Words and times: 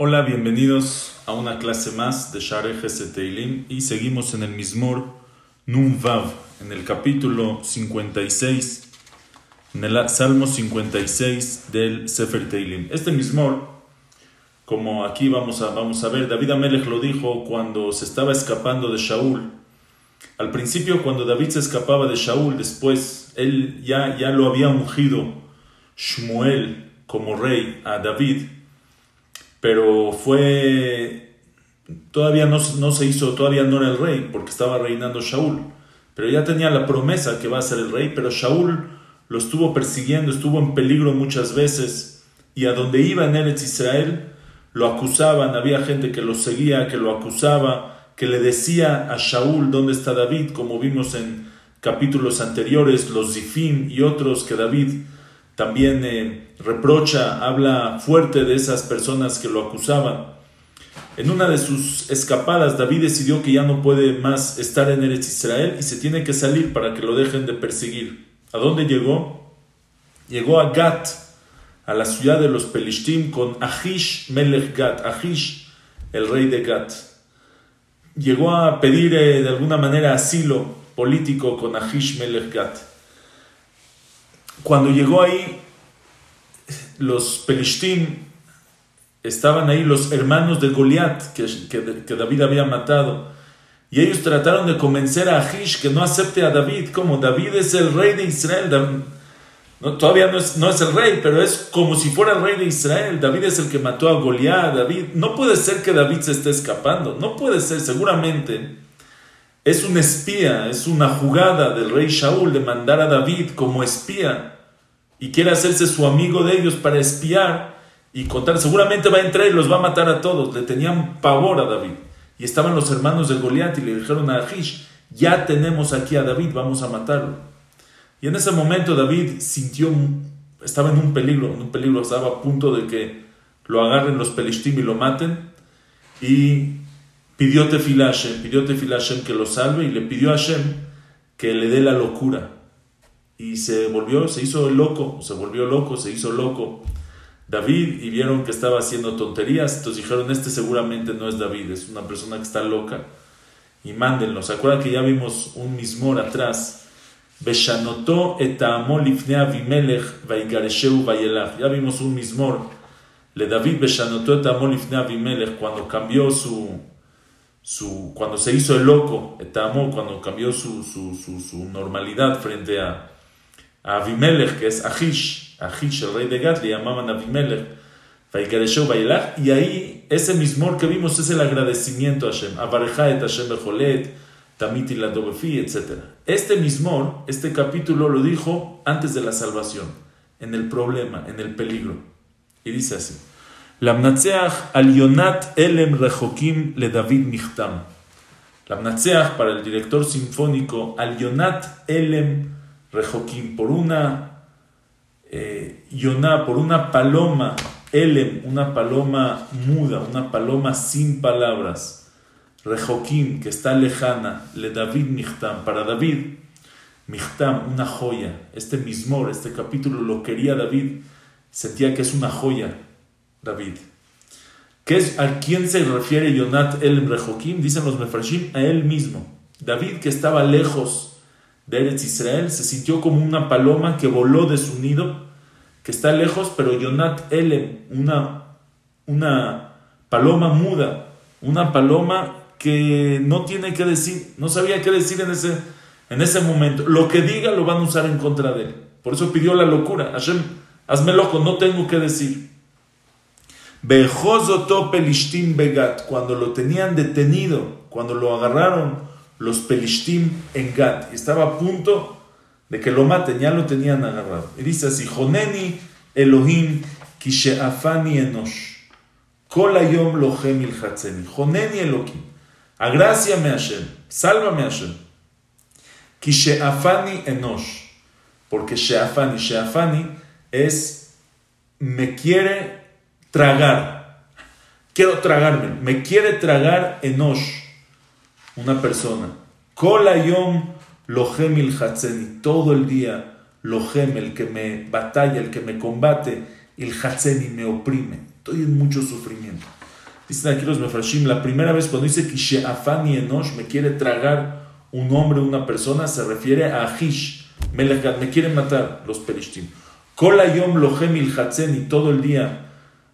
Hola, 0.00 0.22
bienvenidos 0.22 1.16
a 1.26 1.32
una 1.32 1.58
clase 1.58 1.90
más 1.90 2.32
de 2.32 2.38
Share 2.38 2.72
Teilim 3.12 3.64
y 3.68 3.80
seguimos 3.80 4.32
en 4.32 4.44
el 4.44 4.50
Mismor 4.50 5.06
Nun 5.66 6.00
Vav, 6.00 6.32
en 6.60 6.70
el 6.70 6.84
capítulo 6.84 7.58
56, 7.64 8.92
en 9.74 9.82
el 9.82 10.08
Salmo 10.08 10.46
56 10.46 11.72
del 11.72 12.08
Sefer 12.08 12.48
Teilim. 12.48 12.86
Este 12.92 13.10
Mismor, 13.10 13.68
como 14.64 15.04
aquí 15.04 15.28
vamos 15.28 15.62
a, 15.62 15.70
vamos 15.70 16.04
a 16.04 16.10
ver, 16.10 16.28
David 16.28 16.52
Amelech 16.52 16.86
lo 16.86 17.00
dijo 17.00 17.42
cuando 17.42 17.90
se 17.90 18.04
estaba 18.04 18.30
escapando 18.30 18.92
de 18.92 18.98
Shaul. 18.98 19.50
Al 20.38 20.52
principio, 20.52 21.02
cuando 21.02 21.24
David 21.24 21.48
se 21.48 21.58
escapaba 21.58 22.06
de 22.06 22.14
Shaul, 22.14 22.56
después 22.56 23.32
él 23.34 23.82
ya, 23.82 24.16
ya 24.16 24.30
lo 24.30 24.46
había 24.46 24.68
ungido 24.68 25.26
Shmuel 25.96 26.92
como 27.08 27.34
rey 27.34 27.80
a 27.84 27.98
David 27.98 28.57
pero 29.60 30.12
fue, 30.12 31.36
todavía 32.10 32.46
no, 32.46 32.58
no, 32.78 32.92
se 32.92 33.06
hizo, 33.06 33.34
todavía 33.34 33.64
no 33.64 33.78
era 33.78 33.90
el 33.90 33.98
rey, 33.98 34.28
porque 34.32 34.50
estaba 34.50 34.78
reinando 34.78 35.20
Shaul, 35.20 35.60
pero 36.14 36.28
ya 36.28 36.44
tenía 36.44 36.70
la 36.70 36.86
promesa 36.86 37.40
que 37.40 37.48
va 37.48 37.58
a 37.58 37.62
ser 37.62 37.78
el 37.78 37.90
rey, 37.90 38.12
pero 38.14 38.30
Shaul 38.30 38.88
lo 39.28 39.38
estuvo 39.38 39.74
persiguiendo, 39.74 40.32
estuvo 40.32 40.58
en 40.58 40.74
peligro 40.74 41.12
muchas 41.12 41.54
veces, 41.54 42.24
y 42.54 42.66
a 42.66 42.72
donde 42.72 43.02
iba 43.02 43.24
en 43.24 43.36
Eretz 43.36 43.62
Israel, 43.62 44.32
lo 44.72 44.86
acusaban, 44.86 45.54
había 45.54 45.82
gente 45.82 46.12
que 46.12 46.22
lo 46.22 46.34
seguía, 46.34 46.88
que 46.88 46.96
lo 46.96 47.16
acusaba, 47.16 48.12
que 48.16 48.26
le 48.26 48.40
decía 48.40 49.12
a 49.12 49.16
Shaul 49.16 49.70
dónde 49.70 49.92
está 49.92 50.12
David, 50.12 50.50
como 50.50 50.78
vimos 50.78 51.14
en 51.14 51.48
capítulos 51.80 52.40
anteriores, 52.40 53.10
los 53.10 53.34
Zifim 53.34 53.90
y 53.90 54.02
otros 54.02 54.44
que 54.44 54.56
David 54.56 55.02
también 55.58 56.04
eh, 56.04 56.50
reprocha, 56.60 57.44
habla 57.44 57.98
fuerte 57.98 58.44
de 58.44 58.54
esas 58.54 58.84
personas 58.84 59.40
que 59.40 59.48
lo 59.48 59.66
acusaban. 59.66 60.26
En 61.16 61.32
una 61.32 61.48
de 61.48 61.58
sus 61.58 62.08
escapadas, 62.12 62.78
David 62.78 63.02
decidió 63.02 63.42
que 63.42 63.50
ya 63.50 63.64
no 63.64 63.82
puede 63.82 64.12
más 64.20 64.60
estar 64.60 64.88
en 64.88 65.02
Eretz 65.02 65.26
Israel 65.26 65.74
y 65.76 65.82
se 65.82 65.96
tiene 65.96 66.22
que 66.22 66.32
salir 66.32 66.72
para 66.72 66.94
que 66.94 67.02
lo 67.02 67.16
dejen 67.16 67.44
de 67.44 67.54
perseguir. 67.54 68.28
¿A 68.52 68.58
dónde 68.58 68.84
llegó? 68.84 69.52
Llegó 70.28 70.60
a 70.60 70.70
Gat, 70.70 71.08
a 71.86 71.92
la 71.92 72.04
ciudad 72.04 72.38
de 72.38 72.48
los 72.48 72.66
Pelishtim, 72.66 73.32
con 73.32 73.56
Ahish 73.60 74.30
Melech 74.30 74.76
Gat, 74.76 75.04
Ahish, 75.04 75.66
el 76.12 76.28
rey 76.28 76.46
de 76.46 76.62
Gat. 76.62 76.92
Llegó 78.14 78.54
a 78.54 78.80
pedir 78.80 79.12
eh, 79.12 79.42
de 79.42 79.48
alguna 79.48 79.76
manera 79.76 80.14
asilo 80.14 80.66
político 80.94 81.56
con 81.56 81.74
Ahish 81.74 82.20
Melech 82.20 82.54
Gat. 82.54 82.76
Cuando 84.62 84.90
llegó 84.90 85.22
ahí, 85.22 85.60
los 86.98 87.38
Pelishtim 87.46 88.16
estaban 89.22 89.70
ahí, 89.70 89.84
los 89.84 90.12
hermanos 90.12 90.60
de 90.60 90.68
Goliat, 90.68 91.32
que, 91.32 91.46
que, 91.68 92.14
David 92.14 92.42
había 92.42 92.64
matado. 92.64 93.32
Y 93.90 94.00
ellos 94.00 94.22
trataron 94.22 94.66
de 94.66 94.76
convencer 94.76 95.28
a 95.28 95.40
Ahish 95.40 95.80
que 95.80 95.90
no 95.90 96.02
acepte 96.02 96.42
a 96.42 96.50
David, 96.50 96.90
como 96.90 97.18
David 97.18 97.54
es 97.54 97.72
el 97.74 97.92
rey 97.94 98.14
de 98.14 98.24
Israel. 98.24 99.04
no, 99.80 99.92
todavía 99.94 100.30
no 100.30 100.38
es, 100.38 100.56
no 100.58 100.68
es 100.68 100.80
el 100.80 100.92
rey, 100.92 101.20
pero 101.22 101.42
es 101.42 101.68
como 101.72 101.94
si 101.94 102.10
fuera 102.10 102.32
el 102.32 102.42
rey 102.42 102.56
de 102.56 102.64
Israel. 102.64 103.20
David 103.20 103.44
es 103.44 103.58
el 103.58 103.70
que 103.70 103.78
mató 103.78 104.08
a 104.08 104.20
Goliat. 104.20 104.74
David, 104.74 105.04
no 105.14 105.34
puede 105.34 105.56
ser 105.56 105.82
que 105.82 105.92
David 105.92 106.20
se 106.20 106.32
esté 106.32 106.50
escapando. 106.50 107.16
No 107.18 107.36
puede 107.36 107.60
ser, 107.60 107.80
seguramente 107.80 108.87
es 109.70 109.84
un 109.84 109.98
espía, 109.98 110.68
es 110.68 110.86
una 110.86 111.08
jugada 111.10 111.74
del 111.74 111.90
rey 111.90 112.08
Shaul 112.08 112.52
de 112.52 112.60
mandar 112.60 113.00
a 113.00 113.06
David 113.06 113.50
como 113.54 113.82
espía 113.82 114.56
y 115.18 115.30
quiere 115.30 115.50
hacerse 115.50 115.86
su 115.86 116.06
amigo 116.06 116.42
de 116.42 116.58
ellos 116.58 116.74
para 116.74 116.98
espiar 116.98 117.76
y 118.14 118.24
contar. 118.24 118.58
Seguramente 118.58 119.10
va 119.10 119.18
a 119.18 119.22
entrar 119.22 119.46
y 119.46 119.52
los 119.52 119.70
va 119.70 119.76
a 119.76 119.80
matar 119.82 120.08
a 120.08 120.22
todos. 120.22 120.54
Le 120.54 120.62
tenían 120.62 121.20
pavor 121.20 121.60
a 121.60 121.64
David. 121.64 121.92
Y 122.38 122.44
estaban 122.44 122.74
los 122.74 122.90
hermanos 122.90 123.28
de 123.28 123.34
Goliat 123.34 123.76
y 123.78 123.82
le 123.82 123.96
dijeron 123.96 124.30
a 124.30 124.38
Ahish, 124.38 124.86
ya 125.10 125.44
tenemos 125.44 125.92
aquí 125.92 126.16
a 126.16 126.22
David, 126.22 126.50
vamos 126.54 126.82
a 126.82 126.88
matarlo. 126.88 127.36
Y 128.20 128.28
en 128.28 128.36
ese 128.36 128.52
momento 128.52 128.94
David 128.94 129.40
sintió, 129.40 129.90
estaba 130.64 130.90
en 130.90 130.98
un 130.98 131.12
peligro, 131.12 131.52
en 131.52 131.60
un 131.60 131.70
peligro, 131.70 132.00
estaba 132.00 132.28
a 132.28 132.42
punto 132.42 132.74
de 132.74 132.86
que 132.86 133.24
lo 133.66 133.84
agarren 133.84 134.16
los 134.16 134.30
pelishtim 134.30 134.78
y 134.78 134.82
lo 134.82 134.94
maten. 134.94 135.50
Y 136.22 136.78
pidió 137.38 137.68
Tefilá 137.68 138.08
a 138.08 138.12
Hashem, 138.12 138.42
pidió 138.42 138.66
Tefilá 138.66 138.96
a 138.96 138.98
Hashem 138.98 139.22
que 139.22 139.32
lo 139.32 139.46
salve 139.46 139.86
y 139.86 139.90
le 139.90 140.02
pidió 140.02 140.30
a 140.30 140.36
Hashem 140.36 140.60
que 141.38 141.54
le 141.54 141.68
dé 141.68 141.80
la 141.80 141.92
locura. 141.92 142.50
Y 143.38 143.56
se 143.56 143.86
volvió, 143.86 144.28
se 144.28 144.42
hizo 144.42 144.68
loco, 144.68 145.20
se 145.22 145.32
volvió 145.32 145.64
loco, 145.64 145.96
se 145.96 146.10
hizo 146.10 146.32
loco 146.32 146.82
David 147.48 148.02
y 148.02 148.10
vieron 148.10 148.44
que 148.44 148.50
estaba 148.50 148.80
haciendo 148.80 149.16
tonterías, 149.16 149.78
entonces 149.78 150.02
dijeron, 150.02 150.30
este 150.30 150.50
seguramente 150.50 151.14
no 151.14 151.28
es 151.28 151.38
David, 151.38 151.70
es 151.70 151.88
una 151.88 152.02
persona 152.02 152.36
que 152.36 152.42
está 152.42 152.62
loca 152.62 153.04
y 153.84 153.92
mándenlo. 153.92 154.42
¿Se 154.42 154.52
acuerdan 154.52 154.82
que 154.82 154.90
ya 154.90 155.00
vimos 155.00 155.52
un 155.54 155.74
mismor 155.74 156.20
atrás? 156.20 156.88
Ya 161.58 161.68
vimos 161.68 162.00
un 162.00 162.14
mismor. 162.14 162.60
Le 163.34 163.46
David 163.46 163.76
cuando 165.58 165.88
cambió 165.88 166.30
su, 166.30 166.80
cuando 168.14 168.38
se 168.38 168.52
hizo 168.52 168.76
el 168.76 168.84
loco, 168.84 169.38
cuando 169.92 170.20
cambió 170.20 170.52
su, 170.52 170.82
su, 170.82 171.64
normalidad 171.64 172.40
frente 172.40 172.80
a, 172.80 173.10
a, 173.82 173.96
Abimelech, 173.96 174.58
que 174.58 174.66
es 174.66 174.84
Ahish, 174.84 175.56
Ahish, 175.60 176.04
el 176.04 176.14
rey 176.14 176.28
de 176.28 176.38
Gat, 176.38 176.62
le 176.62 176.70
llamaban 176.70 177.10
Abimelech, 177.10 177.78
y 179.38 179.50
ahí 179.50 180.06
ese 180.10 180.34
mismo 180.34 180.76
que 180.76 180.86
vimos 180.86 181.18
es 181.18 181.30
el 181.30 181.40
agradecimiento 181.40 182.28
a 182.28 182.32
Hashem, 182.32 182.52
et 182.52 183.20
Hashem 183.20 183.48
Bejolet, 183.48 184.14
Tamiti 184.58 184.96
la 184.96 185.08
etc. 185.08 186.02
Este 186.26 186.56
mismo, 186.56 187.24
este 187.28 187.52
capítulo 187.52 188.08
lo 188.08 188.22
dijo 188.22 188.82
antes 188.84 189.14
de 189.14 189.20
la 189.20 189.32
salvación, 189.32 189.86
en 190.40 190.54
el 190.54 190.68
problema, 190.68 191.24
en 191.28 191.38
el 191.38 191.54
peligro. 191.54 191.96
Y 192.64 192.70
dice 192.70 192.96
así. 192.96 193.14
Lamnatseach 193.80 194.74
al 194.74 194.92
Yonat 194.92 195.56
Elem 195.56 195.94
Rejokim 195.94 196.72
le 196.76 196.88
David 196.88 197.26
Michtam. 197.26 197.84
Lamnatseach 198.66 199.36
para 199.36 199.52
el 199.52 199.62
director 199.62 200.04
sinfónico 200.04 200.96
al 200.98 201.16
Yonat 201.16 201.88
Elem 201.88 202.48
Rejokim 202.90 203.54
por 203.54 203.70
una 203.70 204.32
eh, 205.30 205.84
por 206.44 206.58
una 206.58 206.90
paloma 206.90 207.54
Elem, 207.92 208.42
una 208.46 208.74
paloma 208.74 209.46
muda, 209.64 210.00
una 210.00 210.32
paloma 210.32 210.74
sin 210.74 211.20
palabras. 211.20 212.10
Rejokim, 212.64 213.40
que 213.40 213.48
está 213.48 213.74
lejana, 213.74 214.42
le 214.56 214.70
David 214.70 215.06
Michtam, 215.06 215.64
para 215.64 215.84
David, 215.84 216.34
Michtam, 217.06 217.72
una 217.72 217.86
joya. 217.86 218.40
Este 218.52 218.76
mismor, 218.76 219.30
este 219.30 219.52
capítulo 219.52 220.02
lo 220.02 220.24
quería 220.24 220.56
David, 220.56 221.02
sentía 221.52 221.94
que 221.94 222.02
es 222.02 222.12
una 222.12 222.28
joya 222.28 222.74
David. 223.42 223.74
¿Qué 224.84 224.96
es, 224.96 225.18
¿A 225.18 225.38
quién 225.38 225.68
se 225.68 225.84
refiere 225.84 226.34
Yonat 226.34 226.82
el 226.82 227.08
Rejokim? 227.08 227.60
Dicen 227.60 227.84
los 227.84 227.98
Mefarshim, 227.98 228.50
a 228.54 228.60
él 228.60 228.84
mismo. 228.84 229.26
David, 229.60 229.98
que 229.98 230.08
estaba 230.08 230.44
lejos 230.44 231.18
de 231.66 231.80
Eretz 231.80 232.04
Israel, 232.04 232.50
se 232.50 232.64
sintió 232.64 233.00
como 233.00 233.22
una 233.22 233.48
paloma 233.48 233.98
que 233.98 234.06
voló 234.06 234.46
de 234.46 234.56
su 234.56 234.80
nido, 234.80 235.26
que 235.82 235.90
está 235.90 236.12
lejos, 236.12 236.52
pero 236.56 236.78
Yonat 236.78 237.30
Elem, 237.32 237.80
una, 237.90 238.44
una 239.06 239.72
paloma 240.08 240.54
muda, 240.54 241.08
una 241.42 241.72
paloma 241.72 242.36
que 242.58 243.20
no 243.22 243.44
tiene 243.44 243.74
que 243.74 243.84
decir, 243.84 244.34
no 244.38 244.48
sabía 244.48 244.82
qué 244.82 244.90
decir 244.90 245.20
en 245.20 245.30
ese, 245.30 245.58
en 246.10 246.22
ese 246.22 246.40
momento. 246.40 246.88
Lo 246.88 247.08
que 247.08 247.22
diga 247.22 247.50
lo 247.50 247.64
van 247.64 247.78
a 247.78 247.82
usar 247.82 248.06
en 248.06 248.18
contra 248.18 248.52
de 248.52 248.62
él. 248.62 248.74
Por 249.02 249.14
eso 249.14 249.32
pidió 249.32 249.54
la 249.54 249.64
locura. 249.64 250.10
Hashem, 250.12 250.42
hazme 250.86 251.12
loco, 251.12 251.38
no 251.38 251.56
tengo 251.58 251.86
que 251.86 251.98
decir. 251.98 252.47
Bejozoto 253.82 254.90
pelishtim 254.90 255.56
begat, 255.56 256.06
cuando 256.06 256.34
lo 256.34 256.52
tenían 256.52 256.96
detenido, 256.96 257.86
cuando 257.90 258.14
lo 258.14 258.34
agarraron 258.34 258.98
los 259.38 259.58
pelishtim 259.58 260.30
en 260.54 260.74
Gat, 260.74 261.12
y 261.12 261.14
estaba 261.14 261.44
a 261.44 261.58
punto 261.58 262.16
de 262.68 262.80
que 262.80 262.90
lo 262.90 263.04
maten, 263.04 263.38
ya 263.38 263.52
lo 263.52 263.66
tenían 263.66 264.04
agarrado. 264.04 264.50
Y 264.58 264.62
dice 264.62 264.88
así, 264.88 265.06
Joneni 265.06 265.80
Elohim 266.14 266.82
kisheafani 267.20 268.18
enosh, 268.18 268.76
kolayom 269.48 270.16
lohem 270.20 270.62
ilhatzeni, 270.62 271.24
Joneni 271.24 271.78
Elohim, 271.78 272.24
agraciame 272.78 273.50
Hashem, 273.50 273.86
sálvame 274.08 274.62
Hashem, 274.62 274.94
kisheafani 276.20 277.22
enosh, 277.26 277.86
porque 278.50 278.76
sheafani, 278.76 279.38
sheafani 279.38 280.06
es, 280.50 281.14
me 281.78 282.16
quiere 282.16 282.87
tragar. 283.30 284.24
Quiero 284.92 285.18
tragarme. 285.18 285.80
Me 285.80 286.02
quiere 286.02 286.34
tragar 286.34 286.98
Enosh, 287.02 287.62
una 288.56 288.80
persona. 288.80 289.28
Kolayom 289.74 290.74
lohem 291.06 291.58
il 291.58 291.76
hatzeni. 291.80 292.40
Todo 292.42 292.72
el 292.72 292.86
día 292.86 293.38
lohem, 293.62 294.16
el 294.16 294.34
que 294.34 294.44
me 294.44 294.84
batalla, 294.90 295.38
el 295.38 295.50
que 295.50 295.60
me 295.60 295.78
combate, 295.78 296.42
il 296.76 296.92
hatzeni 297.02 297.48
me 297.48 297.64
oprime. 297.64 298.18
Estoy 298.38 298.62
en 298.62 298.76
mucho 298.76 299.02
sufrimiento. 299.02 299.66
Dicen 300.28 300.54
aquí 300.54 300.66
los 300.66 300.78
Mefarshim, 300.78 301.26
la 301.26 301.42
primera 301.42 301.72
vez 301.72 301.86
cuando 301.86 302.06
dice 302.06 302.28
Kishe 302.28 302.64
Afani 302.66 303.16
Enosh 303.16 303.54
me 303.56 303.64
quiere 303.64 303.90
tragar 303.90 304.68
un 304.92 305.14
hombre, 305.14 305.40
una 305.40 305.64
persona, 305.64 306.06
se 306.06 306.24
refiere 306.24 306.70
a 306.70 306.84
Ahish, 306.84 307.46
me 307.72 308.30
quieren 308.30 308.54
matar 308.54 309.04
los 309.06 309.18
Perishtim. 309.20 309.66
Kolayom 310.14 310.76
Lohem 310.76 311.16
Ilhatzen 311.16 311.74
y 311.74 311.88
todo 311.88 312.10
el 312.10 312.20
día 312.20 312.67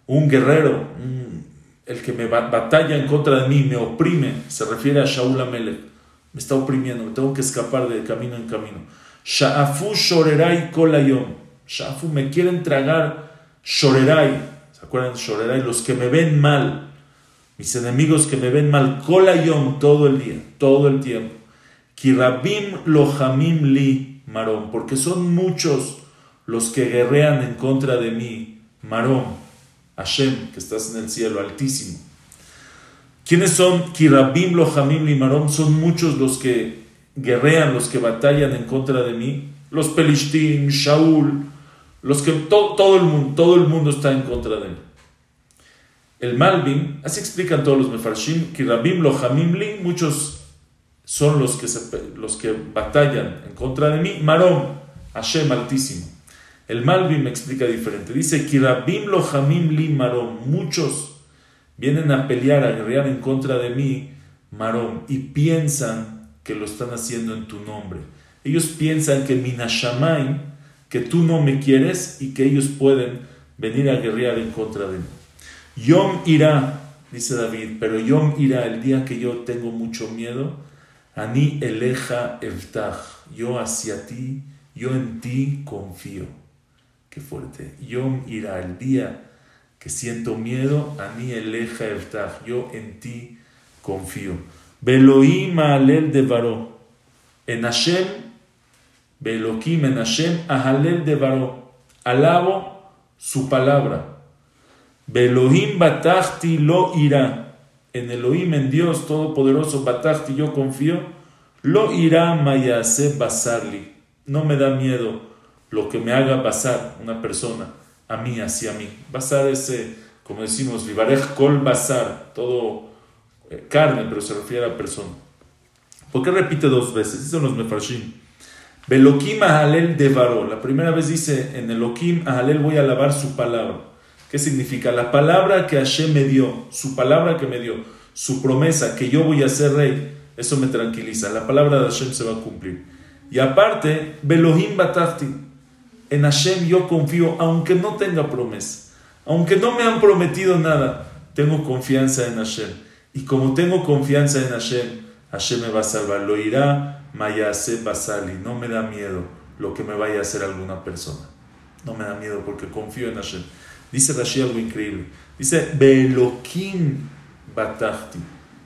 un 0.07 0.29
guerrero, 0.29 0.87
el 1.85 2.01
que 2.01 2.13
me 2.13 2.25
batalla 2.27 2.95
en 2.95 3.07
contra 3.07 3.43
de 3.43 3.47
mí, 3.47 3.63
me 3.63 3.75
oprime, 3.75 4.33
se 4.47 4.65
refiere 4.65 5.01
a 5.01 5.05
Shaul 5.05 5.39
Amelech. 5.39 5.79
Me 6.33 6.39
está 6.39 6.55
oprimiendo, 6.55 7.05
me 7.05 7.11
tengo 7.11 7.33
que 7.33 7.41
escapar 7.41 7.87
de 7.87 8.03
camino 8.03 8.35
en 8.35 8.47
camino. 8.47 8.79
Sha'afu 9.23 9.95
Shorerai 9.95 10.69
Kolayom. 10.69 11.25
Sha'afu 11.67 12.09
me 12.09 12.29
quieren 12.29 12.61
tragar 12.61 13.31
Shorerai. 13.63 14.31
¿Se 14.71 14.85
acuerdan 14.85 15.13
Shorerai? 15.13 15.63
Los 15.63 15.81
que 15.81 15.93
me 15.93 16.09
ven 16.09 16.39
mal. 16.41 16.91
Mis 17.57 17.75
enemigos 17.75 18.27
que 18.27 18.35
me 18.37 18.49
ven 18.49 18.69
mal. 18.69 19.01
Kolayom 19.05 19.79
todo 19.79 20.07
el 20.07 20.19
día, 20.19 20.35
todo 20.57 20.89
el 20.89 20.99
tiempo. 20.99 21.33
Kirabim 21.95 22.79
Lohamim 22.85 23.73
Li 23.73 24.21
Marom. 24.27 24.71
Porque 24.71 24.97
son 24.97 25.33
muchos 25.33 25.99
los 26.45 26.69
que 26.69 26.85
guerrean 26.89 27.41
en 27.43 27.53
contra 27.53 27.95
de 27.95 28.11
mí. 28.11 28.59
Marom. 28.81 29.23
Hashem, 29.97 30.51
que 30.51 30.59
estás 30.59 30.93
en 30.93 31.03
el 31.03 31.09
cielo 31.09 31.39
altísimo. 31.39 31.99
¿Quiénes 33.25 33.51
son 33.51 33.91
Kirabim, 33.93 34.53
Lohamim, 34.53 35.05
Limarom? 35.05 35.49
Son 35.49 35.73
muchos 35.73 36.17
los 36.17 36.37
que 36.37 36.83
guerrean, 37.15 37.73
los 37.73 37.87
que 37.87 37.97
batallan 37.97 38.53
en 38.55 38.65
contra 38.65 39.01
de 39.01 39.13
mí. 39.13 39.49
Los 39.71 39.87
Pelishtim, 39.89 40.67
Shaul, 40.67 41.45
los 42.01 42.21
que 42.21 42.31
todo, 42.31 42.97
el 42.97 43.03
mundo, 43.03 43.33
todo 43.35 43.55
el 43.55 43.67
mundo 43.67 43.89
está 43.89 44.11
en 44.11 44.21
contra 44.21 44.57
de 44.57 44.69
mí. 44.69 44.75
El 46.19 46.37
Malvin, 46.37 47.01
así 47.03 47.19
explican 47.19 47.63
todos 47.63 47.77
los 47.77 47.89
Mefarshim, 47.89 48.53
Kirabim, 48.53 49.01
Lohamim, 49.01 49.53
Li, 49.53 49.79
muchos 49.81 50.41
son 51.03 51.39
los 51.39 51.55
que, 51.55 51.67
los 52.15 52.35
que 52.35 52.55
batallan 52.73 53.43
en 53.47 53.55
contra 53.55 53.89
de 53.89 54.01
mí. 54.01 54.19
Marom, 54.21 54.75
Hashem 55.13 55.51
altísimo. 55.51 56.14
El 56.67 56.83
Malvin 56.83 57.23
me 57.23 57.29
explica 57.29 57.65
diferente. 57.65 58.11
Dice, 58.13 58.45
Kirabim 58.45 59.05
lo 59.05 59.21
jamim 59.21 59.69
li 59.69 59.89
marom. 59.89 60.39
Muchos 60.47 61.21
vienen 61.77 62.11
a 62.11 62.27
pelear, 62.27 62.63
a 62.63 62.71
guerrear 62.71 63.07
en 63.07 63.17
contra 63.17 63.57
de 63.59 63.69
mí, 63.69 64.11
marom, 64.51 65.01
y 65.07 65.19
piensan 65.19 66.29
que 66.43 66.55
lo 66.55 66.65
están 66.65 66.89
haciendo 66.91 67.35
en 67.35 67.47
tu 67.47 67.59
nombre. 67.59 67.99
Ellos 68.43 68.65
piensan 68.77 69.25
que 69.25 69.35
minashamay, 69.35 70.41
que 70.89 71.01
tú 71.01 71.23
no 71.23 71.41
me 71.41 71.59
quieres 71.59 72.21
y 72.21 72.33
que 72.33 72.45
ellos 72.45 72.67
pueden 72.67 73.21
venir 73.57 73.89
a 73.89 73.99
guerrear 73.99 74.39
en 74.39 74.51
contra 74.51 74.87
de 74.87 74.99
mí. 74.99 75.05
Yom 75.75 76.21
irá, 76.25 76.81
dice 77.11 77.35
David, 77.35 77.77
pero 77.79 77.99
Yom 77.99 78.35
irá 78.39 78.65
el 78.65 78.81
día 78.81 79.03
que 79.03 79.19
yo 79.19 79.39
tengo 79.39 79.71
mucho 79.71 80.09
miedo. 80.09 80.57
Ani 81.15 81.59
eleja 81.61 82.39
eftach, 82.41 82.97
yo 83.35 83.59
hacia 83.59 84.05
ti, 84.05 84.43
yo 84.73 84.91
en 84.91 85.21
ti 85.21 85.61
confío. 85.63 86.44
Qué 87.15 87.21
fuerte. 87.21 87.73
Yom 87.79 88.23
irá 88.27 88.59
el 88.59 88.77
día 88.77 89.21
que 89.79 89.87
siento 89.87 90.35
miedo, 90.35 90.97
a 90.99 91.17
mí 91.17 91.31
eleja 91.31 91.87
eftach, 91.87 92.43
yo 92.45 92.69
en 92.73 92.99
ti 92.99 93.37
confío. 93.81 94.33
Beloim 94.81 95.57
alel 95.57 96.11
de 96.11 96.23
varo. 96.23 96.77
En 97.47 97.61
Hashem, 97.61 98.05
Belokim 99.21 99.85
en 99.85 99.95
Hashem, 99.95 100.39
ahalel 100.49 101.05
de 101.05 101.15
varo. 101.15 101.71
Alabo 102.03 102.91
su 103.17 103.47
palabra. 103.47 104.17
Belohim 105.07 105.79
batachti 105.79 106.57
lo 106.57 106.97
irá. 106.97 107.55
En 107.93 108.11
Elohim, 108.11 108.53
en 108.55 108.69
Dios 108.69 109.07
Todopoderoso, 109.07 109.85
batachti 109.85 110.35
yo 110.35 110.53
confío. 110.53 110.99
Lo 111.61 111.93
irá 111.93 112.35
mayase 112.35 113.15
basarli. 113.17 113.93
No 114.25 114.43
me 114.43 114.57
da 114.57 114.71
miedo 114.71 115.34
lo 115.69 115.89
que 115.89 115.99
me 115.99 116.13
haga 116.13 116.43
pasar 116.43 116.95
una 117.01 117.21
persona 117.21 117.67
a 118.07 118.17
mí 118.17 118.39
hacia 118.39 118.73
mí. 118.73 118.87
Basar 119.11 119.47
ese, 119.47 119.95
como 120.23 120.41
decimos, 120.41 120.85
vivarej 120.85 121.33
kol 121.35 121.59
basar, 121.59 122.31
todo 122.33 122.89
eh, 123.49 123.65
carne, 123.69 124.05
pero 124.07 124.21
se 124.21 124.33
refiere 124.33 124.65
a 124.65 124.77
persona. 124.77 125.09
¿Por 126.11 126.23
qué 126.23 126.31
repite 126.31 126.67
dos 126.67 126.93
veces? 126.93 127.23
Dicen 127.23 127.41
los 127.41 127.55
mefarshim. 127.55 128.13
Belokim 128.87 129.41
ahalel 129.41 129.97
devaro. 129.97 130.47
La 130.47 130.61
primera 130.61 130.91
vez 130.91 131.07
dice 131.07 131.51
en 131.55 131.71
Elokim 131.71 132.27
ahalel 132.27 132.59
voy 132.59 132.77
a 132.77 132.81
alabar 132.81 133.11
su 133.11 133.35
palabra. 133.35 133.81
¿Qué 134.29 134.39
significa? 134.39 134.91
La 134.91 135.11
palabra 135.11 135.67
que 135.67 135.77
Hashem 135.77 136.13
me 136.13 136.23
dio, 136.23 136.65
su 136.69 136.95
palabra 136.95 137.37
que 137.37 137.47
me 137.47 137.59
dio, 137.59 137.75
su 138.13 138.41
promesa 138.41 138.95
que 138.95 139.09
yo 139.09 139.23
voy 139.23 139.43
a 139.43 139.49
ser 139.49 139.73
rey, 139.73 140.17
eso 140.37 140.57
me 140.57 140.67
tranquiliza. 140.67 141.29
La 141.29 141.47
palabra 141.47 141.79
de 141.79 141.85
Hashem 141.85 142.13
se 142.13 142.23
va 142.23 142.33
a 142.33 142.41
cumplir. 142.41 142.85
Y 143.31 143.39
aparte, 143.39 144.15
Belohim 144.21 144.77
batafti, 144.77 145.25
en 146.09 146.21
Hashem 146.23 146.67
yo 146.67 146.87
confío, 146.87 147.35
aunque 147.39 147.75
no 147.75 147.95
tenga 147.95 148.29
promesa, 148.29 148.93
aunque 149.25 149.55
no 149.57 149.75
me 149.75 149.83
han 149.83 149.99
prometido 149.99 150.57
nada, 150.59 151.11
tengo 151.33 151.63
confianza 151.63 152.27
en 152.27 152.35
Hashem. 152.35 152.69
Y 153.13 153.23
como 153.23 153.53
tengo 153.53 153.83
confianza 153.83 154.41
en 154.41 154.49
Hashem, 154.49 155.01
Hashem 155.31 155.61
me 155.61 155.69
va 155.69 155.81
a 155.81 155.83
salvar. 155.83 156.21
Lo 156.21 156.37
irá 156.37 157.09
Mayase 157.13 157.81
Basali. 157.83 158.33
No 158.43 158.55
me 158.55 158.67
da 158.67 158.83
miedo 158.83 159.23
lo 159.57 159.73
que 159.73 159.83
me 159.83 159.93
vaya 159.93 160.19
a 160.19 160.21
hacer 160.21 160.43
alguna 160.43 160.83
persona. 160.83 161.27
No 161.85 161.93
me 161.93 162.03
da 162.03 162.15
miedo 162.15 162.43
porque 162.45 162.67
confío 162.67 163.09
en 163.09 163.15
Hashem. 163.15 163.43
Dice 163.91 164.13
Rashi 164.13 164.41
algo 164.41 164.59
increíble. 164.59 165.05
Dice, 165.37 165.71
Belokim 165.77 167.09
Batachti. 167.55 168.19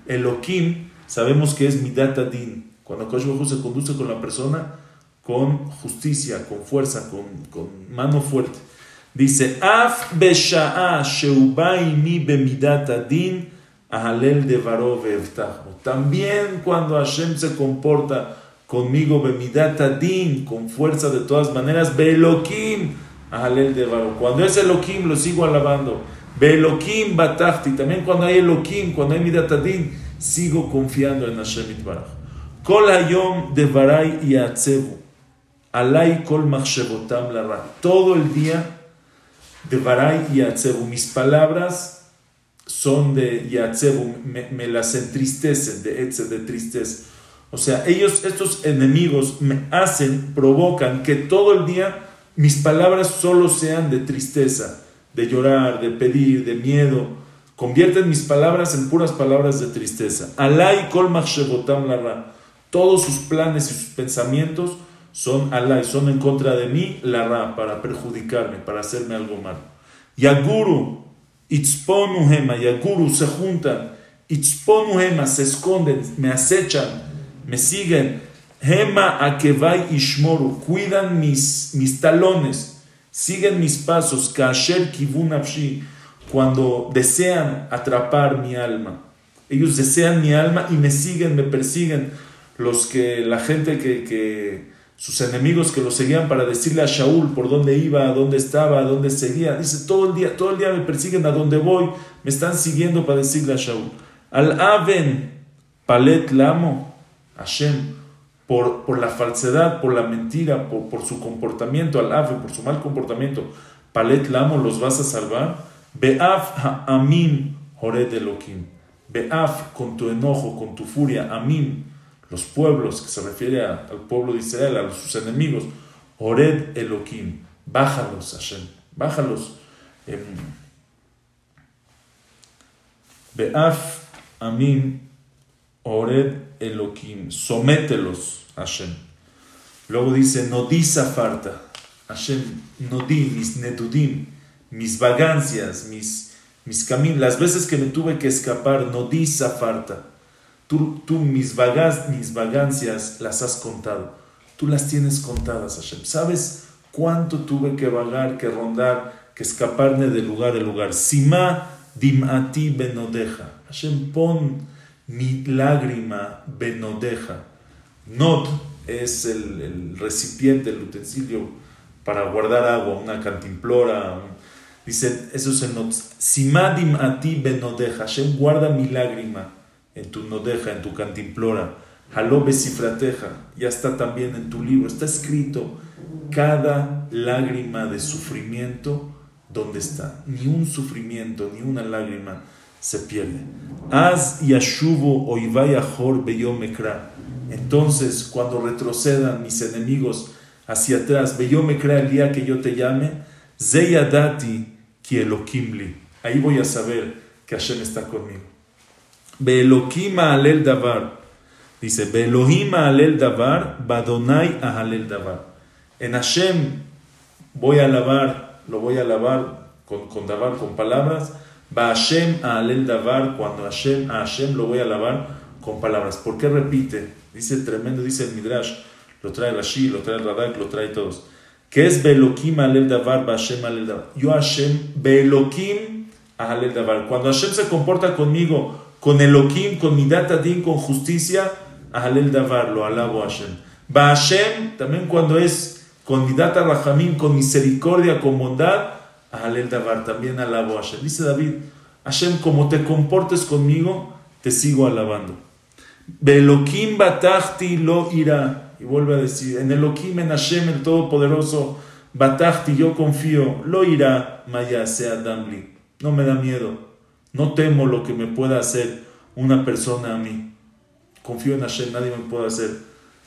Elokim, 0.07 0.89
sabemos 1.05 1.53
que 1.53 1.67
es 1.67 1.81
Midat 1.81 2.17
Adin. 2.17 2.71
Cuando 2.83 3.07
Kosh 3.07 3.21
se 3.47 3.61
conduce 3.61 3.95
con 3.95 4.07
la 4.07 4.19
persona, 4.19 4.75
con 5.23 5.69
justicia, 5.81 6.45
con 6.47 6.59
fuerza, 6.65 7.09
con, 7.09 7.23
con 7.49 7.69
mano 7.89 8.21
fuerte. 8.21 8.59
Dice, 9.13 9.57
Af 9.61 10.13
besha'a 10.13 11.03
sheubaini 11.03 12.19
bemidat 12.19 12.89
adin 12.89 13.49
ahalel 13.89 14.47
devaro 14.47 15.01
También 15.83 16.61
cuando 16.63 16.95
Hashem 16.95 17.37
se 17.37 17.55
comporta 17.55 18.37
conmigo 18.67 19.21
bemidat 19.21 19.81
adin, 19.81 20.45
con 20.45 20.69
fuerza 20.69 21.09
de 21.09 21.21
todas 21.21 21.53
maneras, 21.53 21.95
belokim 21.95 22.93
ahalel 23.31 23.73
devaro. 23.73 24.15
Cuando 24.19 24.45
es 24.45 24.57
Elokim 24.57 25.07
lo 25.07 25.15
sigo 25.15 25.45
alabando. 25.45 26.01
Belokim 26.39 27.15
batachti. 27.15 27.71
También 27.71 28.03
cuando 28.05 28.25
hay 28.25 28.37
Elokim, 28.37 28.93
cuando 28.93 29.15
hay 29.15 29.21
midat 29.21 29.51
adin, 29.51 29.97
sigo 30.17 30.69
confiando 30.71 31.27
en 31.27 31.37
Hashem 31.37 31.71
itbarach. 31.71 32.07
Kol 32.63 32.89
hayom 32.89 33.53
devarai 33.53 34.19
yatzevu. 34.27 34.98
Alay 35.71 36.23
kol 36.23 36.45
machshebotam 36.45 37.31
la 37.31 37.63
Todo 37.81 38.15
el 38.15 38.33
día 38.33 38.77
de 39.69 39.77
Baray 39.77 40.27
y 40.33 40.41
Atzebu. 40.41 40.85
Mis 40.85 41.07
palabras 41.07 42.11
son 42.65 43.13
de 43.13 43.47
Yatzebu, 43.49 44.15
me, 44.25 44.67
las 44.67 44.95
entristecen, 44.95 45.83
de 45.83 46.03
Etze, 46.03 46.25
de 46.25 46.39
tristeza. 46.39 47.03
O 47.51 47.57
sea, 47.57 47.85
ellos, 47.87 48.25
estos 48.25 48.65
enemigos, 48.65 49.41
me 49.41 49.65
hacen, 49.71 50.33
provocan 50.35 51.03
que 51.03 51.15
todo 51.15 51.53
el 51.53 51.65
día 51.65 52.05
mis 52.35 52.57
palabras 52.57 53.07
solo 53.07 53.49
sean 53.49 53.89
de 53.89 53.99
tristeza, 53.99 54.81
de 55.13 55.27
llorar, 55.27 55.81
de 55.81 55.89
pedir, 55.89 56.45
de 56.45 56.55
miedo. 56.55 57.07
Convierten 57.55 58.07
mis 58.07 58.21
palabras 58.21 58.73
en 58.75 58.89
puras 58.89 59.11
palabras 59.11 59.59
de 59.59 59.67
tristeza. 59.67 60.29
Alay 60.37 60.89
kol 60.89 61.09
machshebotam 61.09 61.87
la 61.87 62.33
Todos 62.69 63.03
sus 63.03 63.17
planes 63.17 63.69
y 63.69 63.73
sus 63.73 63.89
pensamientos 63.89 64.77
son 65.19 65.53
Allah 65.53 65.81
y 65.81 65.83
son 65.83 66.07
en 66.07 66.17
contra 66.17 66.55
de 66.55 66.67
mí, 66.67 67.01
la 67.03 67.27
Ra, 67.27 67.53
para 67.53 67.81
perjudicarme, 67.81 68.55
para 68.59 68.79
hacerme 68.79 69.15
algo 69.15 69.35
mal. 69.35 69.57
Yaguru, 70.15 71.03
Itzponu 71.49 72.31
Hema, 72.31 72.55
Yaguru 72.55 73.09
se 73.09 73.27
juntan, 73.27 73.95
Itzponu 74.29 74.97
Hema 74.97 75.27
se 75.27 75.43
esconden, 75.43 76.01
me 76.15 76.29
acechan, 76.29 76.87
me 77.45 77.57
siguen. 77.57 78.21
Hema 78.61 79.17
Akevai 79.25 79.93
Ishmoru, 79.93 80.61
cuidan 80.65 81.19
mis, 81.19 81.71
mis 81.73 81.99
talones, 81.99 82.81
siguen 83.11 83.59
mis 83.59 83.77
pasos, 83.77 84.29
Kasher 84.29 84.89
Kivun 84.89 85.31
cuando 86.31 86.91
desean 86.93 87.67
atrapar 87.71 88.37
mi 88.37 88.55
alma. 88.55 89.01
Ellos 89.49 89.75
desean 89.75 90.21
mi 90.21 90.31
alma 90.31 90.67
y 90.71 90.75
me 90.75 90.89
siguen, 90.89 91.35
me 91.35 91.43
persiguen. 91.43 92.11
Los 92.57 92.85
que, 92.85 93.19
la 93.25 93.39
gente 93.39 93.79
que, 93.79 94.05
que 94.05 94.78
sus 94.99 95.21
enemigos 95.21 95.71
que 95.71 95.79
lo 95.79 95.91
seguían 95.91 96.27
para 96.27 96.43
decirle 96.43 96.81
a 96.81 96.85
Shaul 96.85 97.33
por 97.33 97.49
dónde 97.49 97.77
iba, 97.77 98.05
dónde 98.07 98.35
estaba, 98.35 98.81
dónde 98.81 99.09
seguía. 99.09 99.55
Dice, 99.55 99.87
todo 99.87 100.09
el 100.09 100.13
día, 100.13 100.35
todo 100.35 100.51
el 100.51 100.57
día 100.57 100.73
me 100.73 100.81
persiguen 100.81 101.25
a 101.25 101.31
dónde 101.31 101.57
voy, 101.57 101.85
me 102.21 102.29
están 102.29 102.53
siguiendo 102.53 103.05
para 103.05 103.19
decirle 103.19 103.53
a 103.53 103.55
Shaul. 103.55 103.91
Al 104.29 104.59
Aven, 104.59 105.39
Palet 105.85 106.31
Lamo, 106.31 106.93
Hashem, 107.37 107.93
por, 108.45 108.83
por 108.83 108.99
la 108.99 109.07
falsedad, 109.07 109.79
por 109.79 109.93
la 109.93 110.03
mentira, 110.03 110.69
por, 110.69 110.89
por 110.89 111.05
su 111.05 111.21
comportamiento, 111.21 111.99
al 111.99 112.11
Aven, 112.11 112.41
por 112.41 112.51
su 112.51 112.61
mal 112.63 112.81
comportamiento, 112.81 113.53
Palet 113.93 114.27
Lamo, 114.27 114.57
los 114.57 114.81
vas 114.81 114.99
a 114.99 115.05
salvar. 115.05 115.63
Beaf 115.93 116.51
Amin, 116.87 117.55
Hored 117.79 118.13
Elohim. 118.13 118.65
Beaf, 119.07 119.71
con 119.73 119.95
tu 119.95 120.09
enojo, 120.09 120.59
con 120.59 120.75
tu 120.75 120.83
furia, 120.83 121.33
Amim, 121.33 121.85
los 122.29 122.43
pueblos, 122.43 123.01
que 123.01 123.09
se 123.09 123.21
refiere 123.21 123.65
al 123.65 124.01
pueblo 124.07 124.33
de 124.33 124.39
Israel, 124.39 124.77
a 124.77 124.91
sus 124.93 125.15
enemigos, 125.15 125.63
Hored 126.17 126.77
Elohim, 126.77 127.39
bájalos, 127.65 128.33
Hashem, 128.33 128.67
bájalos. 128.95 129.53
Beaf, 133.35 134.03
Amim, 134.39 134.99
Hored 135.83 136.35
Elohim, 136.59 137.31
somételos, 137.31 138.45
Hashem. 138.55 138.95
Luego 139.87 140.13
dice, 140.13 140.47
no 140.49 140.65
di 140.65 140.83
farta, 140.83 141.61
Hashem, 142.07 142.61
no 142.91 143.05
di 143.07 143.31
mis 143.35 143.57
netudim, 143.57 144.27
mis 144.69 144.99
vagancias, 144.99 145.85
mis 145.85 146.29
mis 146.69 146.83
caminos, 146.83 147.17
las 147.17 147.39
veces 147.39 147.65
que 147.65 147.77
me 147.77 147.87
tuve 147.87 148.19
que 148.19 148.27
escapar, 148.27 148.87
no 148.91 149.07
di 149.07 149.25
zafarta. 149.25 150.05
Tú, 150.69 151.01
tú 151.03 151.17
mis, 151.17 151.55
vagas, 151.55 152.09
mis 152.09 152.31
vagancias 152.31 153.19
las 153.21 153.41
has 153.41 153.55
contado. 153.55 154.13
Tú 154.55 154.67
las 154.67 154.87
tienes 154.87 155.19
contadas, 155.19 155.77
Hashem. 155.77 156.05
¿Sabes 156.05 156.65
cuánto 156.91 157.39
tuve 157.39 157.75
que 157.75 157.87
vagar, 157.87 158.37
que 158.37 158.49
rondar, 158.49 159.31
que 159.33 159.41
escaparme 159.41 160.05
de 160.09 160.21
lugar 160.21 160.55
en 160.55 160.65
lugar? 160.65 160.93
Sima 160.93 161.71
dimati 161.95 162.69
benodeja. 162.69 163.49
Hashem, 163.65 164.11
pon 164.11 164.67
mi 165.07 165.43
lágrima 165.43 166.43
benodeja. 166.45 167.45
Nod 168.05 168.47
es 168.85 169.25
el, 169.25 169.97
recipiente, 169.97 170.69
el 170.69 170.83
utensilio 170.83 171.49
para 172.05 172.29
guardar 172.29 172.65
agua, 172.65 172.99
una 172.99 173.19
cantimplora, 173.19 174.21
Dice, 174.85 175.31
eso 175.33 175.49
es 175.49 175.63
el 175.63 175.93
Simadim 176.19 176.95
a 176.95 177.19
ti 177.19 177.41
benodeja. 177.43 178.03
Hashem 178.03 178.37
guarda 178.37 178.69
mi 178.69 178.87
lágrima 178.87 179.57
en 179.95 180.11
tu 180.11 180.23
nodeja, 180.23 180.71
en 180.71 180.81
tu 180.81 180.93
cantimplora. 180.93 181.77
Halobe 182.13 182.53
cifrateja. 182.53 183.27
Ya 183.57 183.69
está 183.69 183.97
también 183.97 184.35
en 184.35 184.49
tu 184.49 184.63
libro. 184.63 184.87
Está 184.87 185.05
escrito 185.05 185.79
cada 186.31 187.07
lágrima 187.11 187.85
de 187.85 187.99
sufrimiento 187.99 189.15
donde 189.51 189.79
está. 189.79 190.23
Ni 190.25 190.47
un 190.47 190.65
sufrimiento, 190.65 191.51
ni 191.53 191.61
una 191.61 191.83
lágrima 191.83 192.43
se 192.79 192.99
pierde. 192.99 193.39
Az 193.91 194.41
yashuvo 194.41 195.27
oivayahor 195.27 196.23
beyomekra. 196.23 197.11
Entonces, 197.51 198.29
cuando 198.31 198.61
retrocedan 198.61 199.41
mis 199.43 199.61
enemigos 199.61 200.31
hacia 200.67 200.97
atrás, 200.97 201.37
beyomekra 201.37 201.99
el 201.99 202.11
día 202.11 202.31
que 202.31 202.45
yo 202.45 202.61
te 202.61 202.75
llame, 202.75 203.11
zeyadati 203.59 204.75
Elohim 205.17 205.95
Ahí 206.21 206.39
voy 206.39 206.59
a 206.59 206.63
saber 206.63 207.15
que 207.45 207.55
Hashem 207.55 207.81
está 207.81 208.03
conmigo. 208.03 208.48
Beelohim 209.39 210.19
alel 210.19 210.63
davar. 210.63 211.19
Dice, 211.81 212.05
Beelohim 212.11 212.73
alel 212.73 213.17
davar, 213.17 213.77
badonai 213.85 214.59
ahalel 214.61 215.07
davar. 215.07 215.45
En 215.99 216.13
Hashem 216.13 216.83
voy 217.53 217.79
a 217.79 217.85
alabar, 217.85 218.61
lo 218.67 218.79
voy 218.79 218.97
a 218.97 219.01
alabar 219.01 219.69
con, 219.85 220.07
con 220.07 220.27
davar, 220.27 220.57
con 220.57 220.75
palabras. 220.75 221.33
Hashem 221.75 222.43
alel 222.43 222.85
davar, 222.85 223.37
cuando 223.37 223.63
Hashem, 223.63 224.09
a 224.11 224.19
Hashem 224.25 224.55
lo 224.55 224.67
voy 224.67 224.79
a 224.79 224.83
alabar 224.83 225.27
con 225.61 225.79
palabras. 225.79 226.17
¿Por 226.17 226.37
qué 226.37 226.49
repite? 226.49 227.13
Dice 227.33 227.57
tremendo, 227.57 228.01
dice 228.03 228.25
el 228.25 228.35
Midrash, 228.35 228.73
lo 229.21 229.31
trae 229.31 229.51
Rashi, 229.51 229.89
lo 229.89 229.99
trae 229.99 230.17
Radak, 230.17 230.57
lo 230.57 230.65
trae 230.65 230.89
todos 230.89 231.23
que 231.69 231.85
es 231.85 232.01
Belokim 232.01 232.59
Alel 232.59 232.89
Davar, 232.89 233.25
Bashem 233.25 233.63
Alel 233.63 233.85
Davar. 233.85 234.05
Yo 234.15 234.31
Hashem, 234.31 234.93
Belokim 234.95 236.07
Alel 236.37 236.73
Davar. 236.73 237.07
Cuando 237.07 237.31
Hashem 237.31 237.51
se 237.51 237.67
comporta 237.67 238.15
conmigo, 238.15 238.88
con 238.99 239.21
Elokim, 239.21 239.79
con 239.79 239.95
mi 239.95 240.09
din, 240.43 240.61
con 240.61 240.75
justicia, 240.75 241.51
Alel 241.91 242.31
Davar, 242.31 242.69
lo 242.69 242.85
alabo 242.85 243.21
Hashem. 243.21 243.49
Hashem, 243.93 244.77
también 244.77 245.07
cuando 245.07 245.37
es 245.37 245.87
con 246.03 246.25
mi 246.25 246.35
data 246.35 246.63
Rahamim, 246.63 247.17
con 247.17 247.35
misericordia, 247.35 248.19
con 248.19 248.37
bondad, 248.37 248.93
Alel 249.31 249.69
Davar, 249.69 250.05
también 250.05 250.39
alabo 250.39 250.77
a 250.77 250.81
Hashem. 250.81 251.01
Dice 251.01 251.23
David, 251.23 251.53
Hashem, 252.03 252.39
como 252.39 252.67
te 252.69 252.83
comportes 252.83 253.41
conmigo, 253.41 254.13
te 254.41 254.51
sigo 254.51 254.87
alabando. 254.87 255.37
Belokim 256.19 256.97
Batachti 256.97 257.77
lo 257.77 258.09
irá. 258.11 258.73
Y 258.79 258.85
vuelve 258.85 259.15
a 259.15 259.17
decir, 259.17 259.59
en 259.59 259.71
Elohim, 259.71 260.19
en 260.19 260.29
Hashem, 260.29 260.69
el 260.69 260.83
Todopoderoso, 260.83 261.77
Batachti, 262.13 262.75
yo 262.75 262.95
confío, 262.95 263.61
lo 263.65 263.83
irá, 263.83 264.43
Maya 264.47 264.87
sea 264.87 265.15
Damli. 265.15 265.75
No 266.01 266.11
me 266.11 266.23
da 266.23 266.35
miedo, 266.35 266.88
no 267.33 267.53
temo 267.53 267.85
lo 267.85 268.03
que 268.03 268.13
me 268.13 268.27
pueda 268.27 268.59
hacer 268.59 269.03
una 269.35 269.65
persona 269.65 270.15
a 270.15 270.17
mí. 270.17 270.53
Confío 271.23 271.55
en 271.55 271.61
Hashem, 271.61 271.91
nadie 271.91 272.11
me 272.11 272.29
puede 272.29 272.47
hacer 272.47 272.69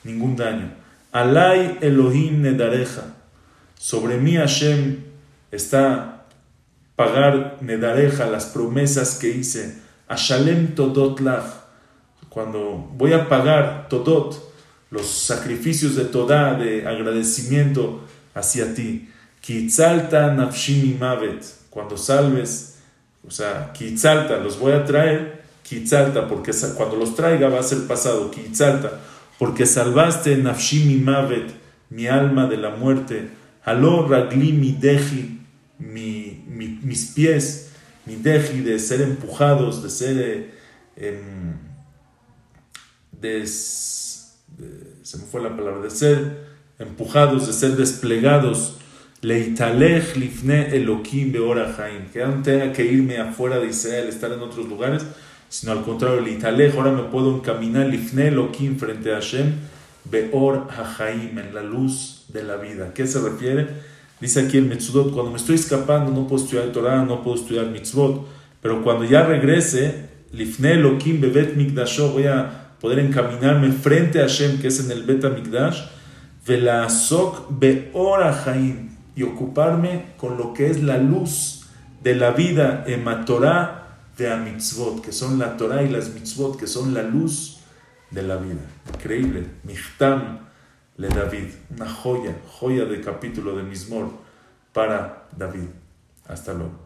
ningún 0.03 0.35
daño. 0.35 0.71
Alay 1.11 1.77
Elohim 1.81 2.41
Nedareja. 2.41 3.15
Sobre 3.77 4.17
mí 4.17 4.35
Hashem 4.35 5.03
está 5.51 6.25
pagar 6.95 7.57
Nedareja, 7.61 8.27
las 8.27 8.45
promesas 8.45 9.15
que 9.15 9.29
hice. 9.29 9.81
Ashalem 10.07 10.75
Todot 10.75 11.19
Lach. 11.19 11.45
Cuando 12.29 12.89
voy 12.95 13.13
a 13.13 13.29
pagar 13.29 13.87
Todot, 13.89 14.53
los 14.89 15.07
sacrificios 15.07 15.95
de 15.95 16.05
toda, 16.05 16.55
de 16.55 16.87
agradecimiento 16.87 18.01
hacia 18.33 18.73
ti. 18.73 19.09
Kitzalta 19.41 20.33
nafshimi 20.33 20.95
mavet, 20.99 21.43
cuando 21.69 21.97
salves, 21.97 22.72
o 23.25 23.31
sea, 23.31 23.71
Kitzalta, 23.73 24.37
los 24.37 24.59
voy 24.59 24.73
a 24.73 24.85
traer, 24.85 25.43
Kitzalta, 25.63 26.27
porque 26.27 26.51
cuando 26.75 26.95
los 26.95 27.15
traiga 27.15 27.49
va 27.49 27.59
a 27.59 27.63
ser 27.63 27.87
pasado, 27.87 28.29
Kitzalta, 28.31 28.99
porque 29.39 29.65
salvaste 29.65 30.37
nafshimi 30.37 30.95
mavet, 30.95 31.51
mi 31.89 32.07
alma 32.07 32.47
de 32.47 32.57
la 32.57 32.71
muerte, 32.71 33.29
halo 33.63 34.07
ragli 34.07 34.51
mi 34.51 34.71
deji, 34.73 35.39
mi, 35.79 36.43
mis 36.47 37.11
pies, 37.11 37.71
mi 38.05 38.15
deji 38.15 38.61
de 38.61 38.79
ser 38.79 39.01
empujados, 39.01 39.83
de 39.83 39.89
ser... 39.89 40.17
Eh, 40.17 40.53
em, 40.97 41.73
se 45.03 45.17
me 45.17 45.23
fue 45.25 45.41
la 45.41 45.55
palabra, 45.55 45.81
de 45.81 45.89
ser 45.89 46.47
empujados, 46.79 47.47
de 47.47 47.53
ser 47.53 47.75
desplegados, 47.75 48.77
leitalech 49.23 50.17
lifne 50.17 50.67
elokim 50.75 51.31
beora 51.31 51.73
que 52.11 52.19
ya 52.19 52.27
no 52.27 52.43
tenga 52.43 52.73
que 52.73 52.85
irme 52.85 53.17
afuera 53.17 53.57
de 53.57 53.67
Israel, 53.67 54.09
estar 54.09 54.31
en 54.33 54.41
otros 54.41 54.67
lugares, 54.67 55.05
sino 55.47 55.71
al 55.71 55.83
contrario, 55.83 56.19
leitalech, 56.19 56.75
ahora 56.75 56.91
me 56.91 57.03
puedo 57.03 57.33
encaminar 57.37 57.87
lifne 57.87 58.27
elokim 58.27 58.77
frente 58.77 59.11
a 59.11 59.15
Hashem, 59.15 59.53
beor 60.03 60.67
hajaim, 60.69 61.39
en 61.39 61.55
la 61.55 61.63
luz 61.63 62.25
de 62.27 62.43
la 62.43 62.57
vida. 62.57 62.93
¿Qué 62.93 63.07
se 63.07 63.21
refiere? 63.21 63.67
Dice 64.19 64.41
aquí 64.41 64.57
el 64.57 64.65
Metzudot, 64.65 65.13
cuando 65.13 65.31
me 65.31 65.37
estoy 65.37 65.55
escapando 65.55 66.11
no 66.11 66.27
puedo 66.27 66.43
estudiar 66.43 66.67
Torah, 66.73 67.03
no 67.03 67.23
puedo 67.23 67.37
estudiar 67.37 67.67
mitzvot, 67.67 68.27
pero 68.61 68.83
cuando 68.83 69.05
ya 69.05 69.23
regrese, 69.23 70.09
lifne 70.33 70.73
elokim 70.73 71.21
bebet 71.21 71.55
mikdasho, 71.55 72.11
voy 72.11 72.27
a 72.27 72.75
poder 72.83 72.99
encaminarme 72.99 73.71
frente 73.71 74.19
a 74.19 74.23
Hashem, 74.23 74.59
que 74.59 74.67
es 74.67 74.83
en 74.83 74.91
el 74.91 75.03
Bet 75.03 75.23
Mikdash, 75.23 75.85
Velasok 76.45 77.47
Beora 77.57 78.33
Jaim, 78.33 78.92
y 79.15 79.23
ocuparme 79.23 80.13
con 80.17 80.37
lo 80.37 80.53
que 80.53 80.69
es 80.69 80.81
la 80.81 80.97
luz 80.97 81.65
de 82.01 82.15
la 82.15 82.31
vida, 82.31 82.83
Ematorá 82.87 83.97
de 84.17 84.31
Amitzvot, 84.31 85.01
que 85.01 85.11
son 85.11 85.39
la 85.39 85.57
Torah 85.57 85.83
y 85.83 85.89
las 85.89 86.09
Mitzvot, 86.09 86.57
que 86.57 86.67
son 86.67 86.93
la 86.93 87.03
luz 87.03 87.59
de 88.11 88.23
la 88.23 88.37
vida. 88.37 88.61
Increíble. 88.93 89.47
Michtam 89.63 90.39
le 90.97 91.09
David, 91.09 91.49
una 91.75 91.89
joya, 91.89 92.35
joya 92.47 92.85
de 92.85 93.01
capítulo 93.01 93.55
de 93.55 93.63
Mismor 93.63 94.11
para 94.71 95.27
David. 95.35 95.69
Hasta 96.27 96.53
luego. 96.53 96.82